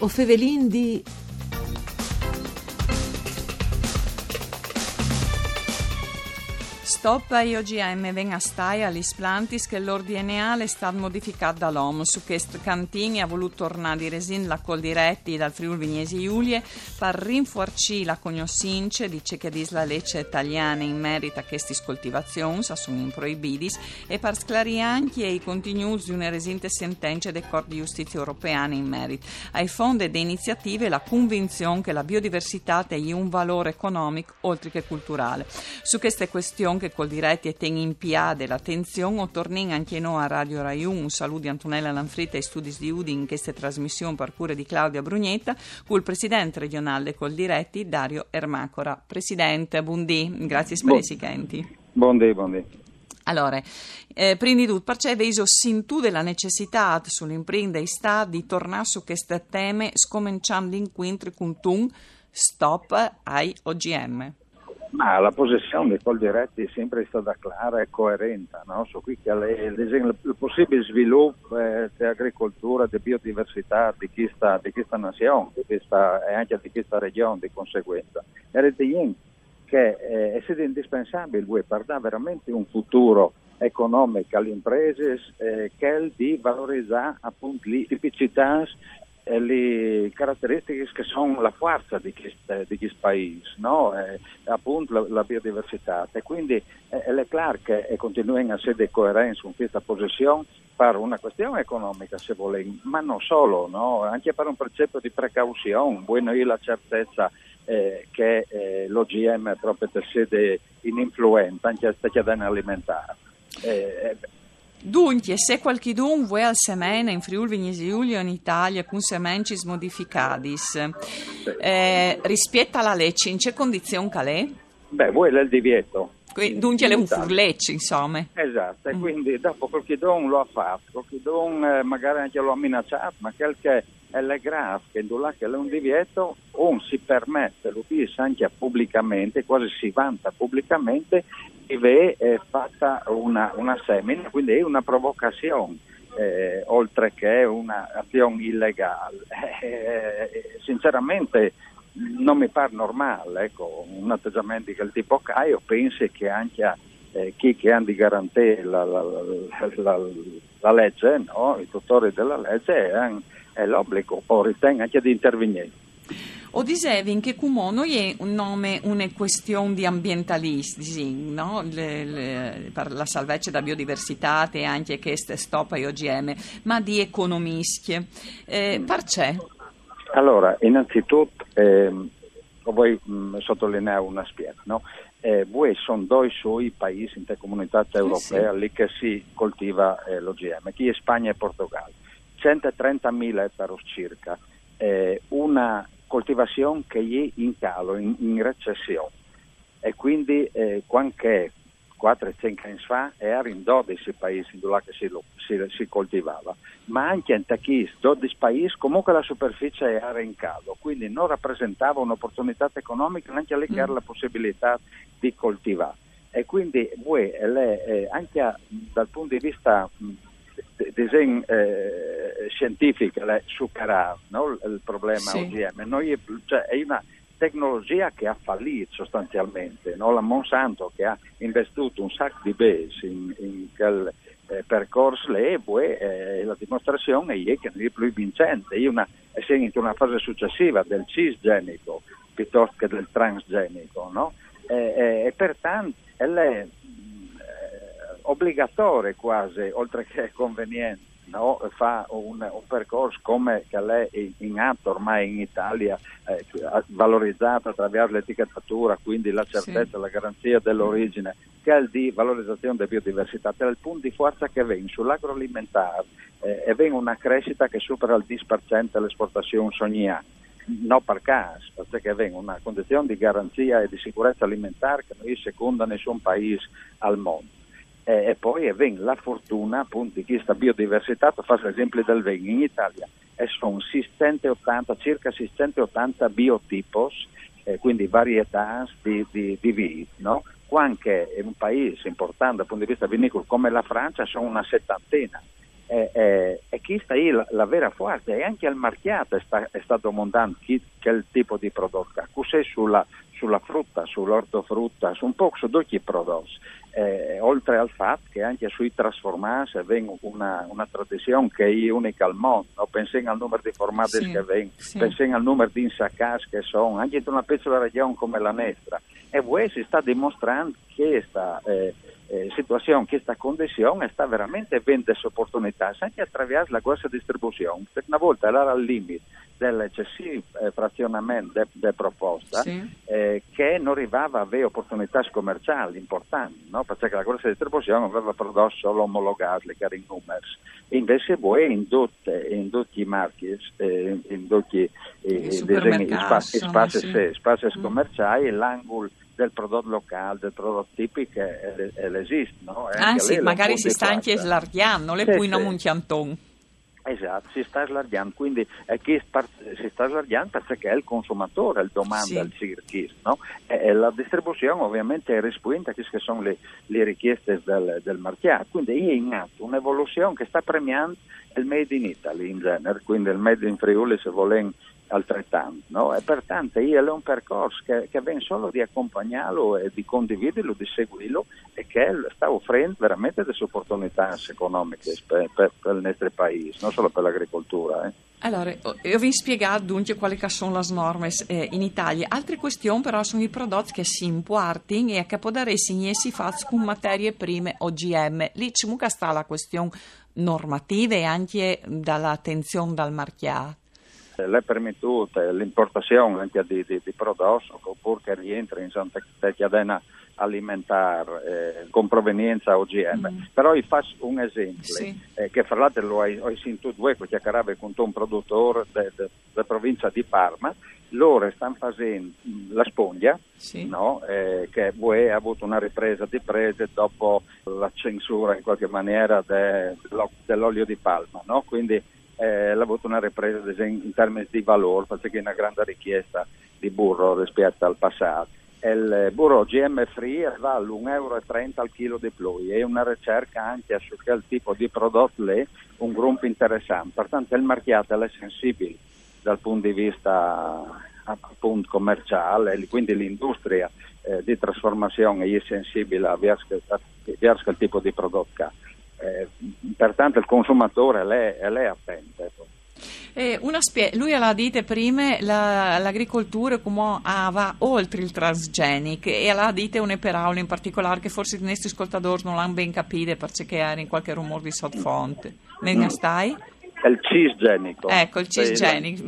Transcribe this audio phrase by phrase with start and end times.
[0.00, 1.02] O fevelin di
[7.04, 12.00] Stop ai OGM ven a stai agli splantis che l'ordine è stato modificato dall'OM.
[12.00, 16.62] Su questo cantini ha voluto tornare di resin la col diretti dal Friuli Vignesi Giulie
[16.98, 23.10] per rinforci la cognoscenza dice che la legge italiana in merito a queste coltivazioni in
[23.14, 28.18] proibidis e per sclarire anche i contenuti di una resinte sentenza del Corte di Giustizia
[28.18, 33.68] Europeana in merito ai fondi e iniziative la convinzione che la biodiversità è un valore
[33.68, 35.44] economico oltre che culturale.
[35.82, 40.22] Su queste questioni che col diretti e ten in piade l'attenzione o tornin anche noi
[40.22, 43.52] a Radio Rai 1 un saluto di Antonella Lanfritta e studi di Udin in questa
[43.52, 49.02] trasmissione per cura di Claudia Brugnetta con il presidente regionale col diretti Dario Ermacora.
[49.04, 52.82] Presidente, buondì, grazie per i Kenti Buondì, buondì
[53.26, 53.62] allora,
[54.12, 55.44] eh, prima di tutto, perché vedo
[55.86, 61.88] tu della necessità sull'impresa e sta di tornare su queste teme scominciando l'incontro con tu,
[62.30, 64.34] stop ai OGM.
[64.94, 68.84] Ma la posizione di Col Diretti è sempre stata clara e coerente no?
[68.88, 74.70] su qui che le, il, il possibile sviluppo eh, dell'agricoltura, di biodiversità di questa, di
[74.70, 78.22] questa nazione di questa, e anche di questa regione di conseguenza.
[78.52, 79.14] E riteniamo
[79.64, 86.38] che eh, è indispensabile per dare veramente un futuro economico alle imprese eh, che di
[86.40, 88.64] valorizzare appunto le tipicità
[89.24, 93.98] le caratteristiche che sono la forza di questo, di questo paese, no?
[93.98, 96.06] eh, appunto la, la, biodiversità.
[96.12, 100.44] E quindi eh, è chiaro che continuano a essere coerenti con questa posizione
[100.76, 104.02] per una questione economica, se vuole, ma non solo, no?
[104.02, 106.02] anche per un precetto di precauzione.
[106.04, 107.30] Voi noi la certezza
[107.64, 113.16] eh, che eh, l'OGM è proprio sede ininfluente, anche a stagione alimentare.
[114.86, 120.90] Dunque, se qualcuno vuole al semene in Friuli Vignesi Giulia in Italia con semencis modificadis,
[121.58, 124.46] eh, rispetta la legge, in che condizione calè?
[124.90, 126.10] Beh, vuoi il divieto.
[126.34, 128.26] Dunque è un furleccio, insomma.
[128.34, 129.00] Esatto, e mm.
[129.00, 133.56] quindi dopo qualcuno lo ha fatto, qualcuno eh, magari anche lo ha minacciato, ma quel
[133.58, 139.44] che è la grave, che è un divieto, un si permette, lo dice anche pubblicamente,
[139.44, 141.24] quasi si vanta pubblicamente
[141.66, 145.78] è eh, fatta una, una semina, quindi è una provocazione.
[146.16, 149.18] Eh, oltre che un'azione illegale.
[149.64, 151.54] Eh, sinceramente
[151.94, 156.74] non mi pare normale, ecco, un atteggiamento di quel tipo che io penso che anche
[157.12, 159.98] eh, chi che ha di garantire la, la, la, la
[160.72, 161.58] legge, no?
[161.60, 162.90] i tutori della legge,
[163.52, 165.70] è, l'obbligo, poi ritengo anche di intervenire.
[166.56, 171.64] O dicevi che come non è un nome, una questione di ambientalisti, no?
[171.68, 176.32] le, le, per la salvezza della biodiversità e anche queste stop ai OGM,
[176.62, 178.06] ma di economisti.
[178.44, 179.36] Eh, perché?
[180.12, 181.90] Allora, innanzitutto eh,
[182.72, 184.82] vuoi mh, sottolineare un aspetto, no?
[185.20, 188.58] Eh, voi sono due sui paesi in comunità europea sì.
[188.58, 191.92] lì che si coltiva eh, l'OGM, chi è Spagna e Portogallo.
[192.38, 194.38] 130.000 ettari circa,
[194.76, 199.22] eh, una coltivazione che è in calo, in, in recessione.
[199.80, 201.14] E quindi eh, quando
[202.00, 206.54] 4-5 anni fa era in 12 paesi dove si, si, si, coltivava,
[206.86, 212.00] ma anche in questi 12 paesi comunque la superficie era in calo, quindi non rappresentava
[212.00, 214.78] un'opportunità economica neanche lì che era la possibilità
[215.18, 216.02] di coltivare.
[216.30, 219.88] E quindi voi, eh, anche a, dal punto di vista
[220.92, 224.58] disegno eh, scientifico superato no?
[224.64, 225.38] il problema sì.
[225.38, 225.82] OGM.
[225.86, 227.02] Noi, cioè, è una
[227.44, 229.94] tecnologia che ha fallito sostanzialmente.
[229.96, 230.12] No?
[230.12, 234.12] La Monsanto che ha investito un sacco di base in, in quel
[234.48, 235.58] eh, percorso lì,
[235.98, 238.76] eh, la dimostrazione è che è più vincente.
[238.76, 242.02] È una, è in una fase successiva del cisgenico
[242.34, 244.10] piuttosto che del transgenico.
[244.12, 244.32] No?
[244.66, 246.66] e pertanto è
[248.22, 251.12] obbligatorio quasi, oltre che conveniente.
[251.26, 251.60] No?
[251.74, 256.44] fa un, un, percorso come che lei è in atto ormai in Italia, eh,
[256.86, 260.00] valorizzato attraverso l'etichettatura, quindi la certezza, sì.
[260.00, 264.64] la garanzia dell'origine, che è di valorizzazione della biodiversità, per il punto di forza che
[264.64, 266.04] viene sull'agroalimentare
[266.40, 270.24] eh, e viene una crescita che supera il 10% dell'esportazione sogniana.
[270.66, 275.36] No per caso, perché viene una condizione di garanzia e di sicurezza alimentare che noi
[275.36, 276.68] seconda nessun paese
[276.98, 277.62] al mondo
[278.04, 282.62] eh, e poi viene la fortuna appunto di questa biodiversità, faccio l'esempio del vino in
[282.62, 283.08] Italia
[283.58, 287.26] sono 680, circa 680 biotipos,
[287.64, 290.44] eh, quindi varietà di, di, di vini, no?
[290.74, 294.64] anche in un paese importante dal punto di vista vinicolo come la Francia sono una
[294.64, 295.40] settantina.
[295.86, 299.68] E, e, e chi sta lì la, la, vera forza e anche al marchiato sta,
[299.70, 300.12] è stato
[300.60, 303.06] chi, che il tipo di prodotto, cos'è sulla,
[303.44, 306.58] sulla frutta, sull'ortofrutta, su un po' su tutti i prodotti.
[306.96, 312.24] Eh, oltre al fatto che anche sui trasformati vengono una, una, tradizione che è unica
[312.24, 312.86] al mondo, no?
[312.88, 314.98] pensiamo al numero di formati sì, che vengono, sì.
[314.98, 319.00] pensiamo al numero di insaccati che sono, anche in una piccola regione come la nostra.
[319.28, 321.60] E voi si sta dimostrando che sta...
[321.64, 321.94] Eh,
[322.28, 328.18] eh, situazione, questa condizione sta veramente vendendo opportunità anche attraverso la grossa distribuzione, perché una
[328.18, 329.22] volta era al limite
[329.56, 332.90] dell'eccessivo eh, frazionamento della proposta sì.
[333.04, 336.82] eh, che non arrivava a avere opportunità commerciali importanti, no?
[336.84, 340.46] perché la grossa distribuzione aveva prodotto solo omologati, che erano in numeri.
[340.88, 344.88] Invece voi in, tutte, in tutti i marchi, eh, in tutti
[345.22, 347.30] i, spazi, spazi, sì.
[347.32, 347.82] spazi mm.
[347.82, 352.56] commerciali, l'angolo del prodotto locale, del prodotto tipico esiste.
[352.60, 352.88] No?
[352.92, 355.50] Anzi, magari si sta anche slargando, le sì, puoi sì.
[355.50, 355.78] non un
[357.06, 361.90] Esatto, si sta slargando, quindi eh, chi si sta slargando perché è il consumatore il
[361.92, 362.38] domanda sì.
[362.38, 363.36] il circhis, no?
[363.66, 368.68] e, la distribuzione ovviamente risponde a quelle che sono le, le richieste del, del mercato,
[368.70, 371.16] quindi è in atto un'evoluzione che sta premiando
[371.56, 374.72] il made in Italy in genere, quindi il made in Friuli se volen
[375.14, 375.84] altrettanto.
[375.88, 376.14] No?
[376.14, 380.86] E pertanto è un percorso che, che viene solo di accompagnarlo e di condividerlo, di
[380.86, 386.78] seguirlo e che sta offrendo veramente delle opportunità economiche per, per, per il nostro paese,
[386.80, 388.06] non solo per l'agricoltura.
[388.06, 388.12] Eh.
[388.40, 392.26] Allora, io vi ho spiegato dunque quali sono le norme eh, in Italia.
[392.28, 396.56] Altre questioni però sono i prodotti che si importano e che possono essere si fanno
[396.68, 398.50] con materie prime OGM.
[398.54, 399.90] Lì c'è sta la questione
[400.34, 403.82] normativa e anche dall'attenzione dal marchiato
[404.36, 409.20] le permittute l'importazione anche di, di, di prodotti oppure che rientra in Santa
[409.56, 410.00] cadena
[410.36, 413.28] alimentare eh, con provenienza OGM.
[413.30, 413.42] Mm.
[413.52, 415.18] Però vi faccio un esempio sì.
[415.34, 419.64] eh, che fra l'altro lo hai, hai sentito due che chiacchierava con un produttore della
[419.66, 420.74] provincia di Parma.
[421.10, 422.32] Loro stanno facendo
[422.70, 423.86] la spoglia, sì.
[423.86, 424.20] no?
[424.26, 429.40] eh, che UE ha avuto una ripresa di prese dopo la censura in qualche maniera
[429.46, 429.94] de,
[430.44, 431.40] dell'olio di palma.
[431.44, 431.62] No?
[431.64, 432.02] Quindi
[432.36, 436.46] eh, ha avuto una ripresa in termini di valore perché è una grande richiesta
[436.78, 438.48] di burro rispetto al passato.
[438.82, 441.40] Il burro GM Free va all'1,30 euro
[441.76, 445.66] al chilo di plui e una ricerca anche su quel tipo di prodotto lì,
[445.98, 447.12] un gruppo interessante.
[447.14, 448.96] Pertanto il mercato è sensibile
[449.40, 450.82] dal punto di vista
[451.24, 453.90] appunto commerciale, quindi l'industria
[454.22, 456.80] eh, di trasformazione è sensibile verso,
[457.38, 458.70] verso quel tipo di prodotto.
[459.24, 459.48] Eh,
[459.96, 462.44] pertanto il consumatore lei, è attento.
[462.44, 462.66] Ecco.
[463.32, 469.72] Eh, spie- lui l'ha detto prima, la, l'agricoltura come va oltre il transgenic e l'ha
[469.72, 473.76] detto una parola in particolare che forse i nostri ascoltatori non l'hanno ben capito perché
[473.76, 475.54] era in qualche rumore di sottofonte.
[475.80, 476.06] Ne mm.
[476.06, 476.56] stai?
[477.06, 478.08] il cisgenico.
[478.08, 479.24] Ecco, il cisgenico.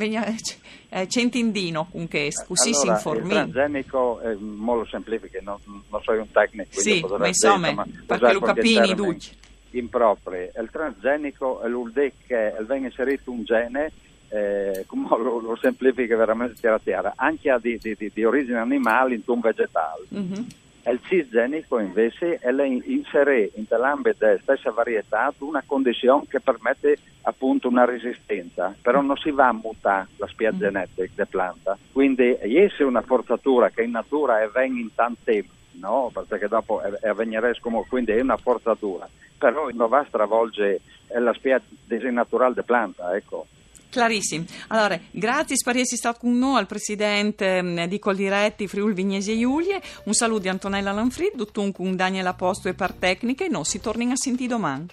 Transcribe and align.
Eh, 0.89 1.09
centindino 1.09 1.89
che, 2.09 2.33
così 2.47 2.69
allora, 2.69 2.81
si 2.81 2.89
informi. 2.89 3.29
Il 3.29 3.35
transgenico 3.35 4.21
è 4.21 4.35
molto 4.35 4.89
semplificato, 4.89 5.45
non, 5.45 5.83
non 5.91 6.03
sono 6.03 6.21
un 6.21 6.31
tecnico. 6.31 6.69
Sì, 6.71 7.05
ma 7.19 7.27
insomma, 7.27 7.85
perché 8.07 8.33
lo 8.33 8.41
capini 8.41 8.95
tutti 8.95 9.45
improprie. 9.79 10.53
Il 10.59 10.69
transgenico 10.71 11.61
vuol 11.67 11.93
dire 11.93 12.13
che 12.27 12.55
viene 12.67 12.87
inserito 12.87 13.31
un 13.31 13.45
gene, 13.45 13.93
eh, 14.29 14.85
come 14.89 15.09
lo, 15.09 15.41
lo, 15.41 15.57
semplifica 15.57 16.17
veramente 16.17 16.55
chiara 16.59 16.79
chiara, 16.79 17.13
anche 17.17 17.57
di, 17.61 17.79
di, 17.81 18.11
di, 18.13 18.25
origine 18.25 18.59
animale 18.59 19.15
in 19.15 19.23
un 19.27 19.41
vegetale. 19.41 20.05
Mm-hmm. 20.15 20.45
Il 20.89 21.01
cisgenico 21.03 21.81
invece 21.81 22.39
è 22.39 22.53
inserire 22.63 23.51
in 23.55 23.65
l'ambito 23.71 24.25
della 24.25 24.39
stessa 24.39 24.71
varietà 24.71 25.35
una 25.39 25.65
condizione 25.67 26.27
che 26.29 26.39
permette 26.39 26.99
appunto 27.23 27.67
una 27.67 27.85
resistenza, 27.85 28.73
però 28.81 29.01
non 29.01 29.17
si 29.17 29.33
va 29.33 29.49
a 29.49 29.53
mutare 29.53 30.07
la 30.17 30.29
spia 30.29 30.53
mm. 30.53 30.59
genetica 30.59 31.11
della 31.13 31.27
pianta. 31.29 31.77
Quindi 31.91 32.31
è 32.35 32.83
una 32.85 33.03
forzatura 33.03 33.71
che 33.71 33.83
in 33.83 33.91
natura 33.91 34.37
avviene 34.37 34.79
in 34.79 34.95
tanto 34.95 35.19
tempo, 35.25 35.53
no? 35.79 36.11
perché 36.29 36.49
dopo 36.49 36.81
avvegnerebbe 36.81 37.59
come 37.61 37.85
quindi 37.89 38.13
è 38.13 38.21
una 38.21 38.37
forzatura 38.37 39.09
però 39.39 39.69
non 39.73 39.89
va 39.89 40.01
a 40.01 40.05
stravolgere 40.07 40.81
la 41.19 41.33
spia 41.35 41.61
naturale 42.11 42.55
della 42.55 42.67
pianta, 42.67 43.15
ecco. 43.15 43.47
Clarissimo. 43.89 44.45
Allora, 44.69 44.99
grazie 45.11 45.57
per 45.65 45.77
essere 45.77 45.97
stato 45.97 46.19
con 46.21 46.37
noi 46.37 46.59
al 46.59 46.67
presidente 46.67 47.63
mm, 47.63 47.85
di 47.85 47.99
Coldiretti 47.99 48.67
Friul 48.67 48.93
Vignesi 48.93 49.33
e 49.33 49.39
Giulie. 49.39 49.81
Un 50.05 50.13
saluto 50.13 50.43
di 50.43 50.49
Antonella 50.49 50.93
Lanfrid, 50.93 51.51
con 51.73 51.97
Daniela 51.97 52.35
Posto 52.35 52.69
e 52.69 52.75
per 52.75 52.93
tecniche. 52.93 53.49
Noi 53.49 53.65
si 53.65 53.81
torniamo 53.81 54.13
a 54.13 54.17
sentire 54.17 54.49
domani. 54.49 54.87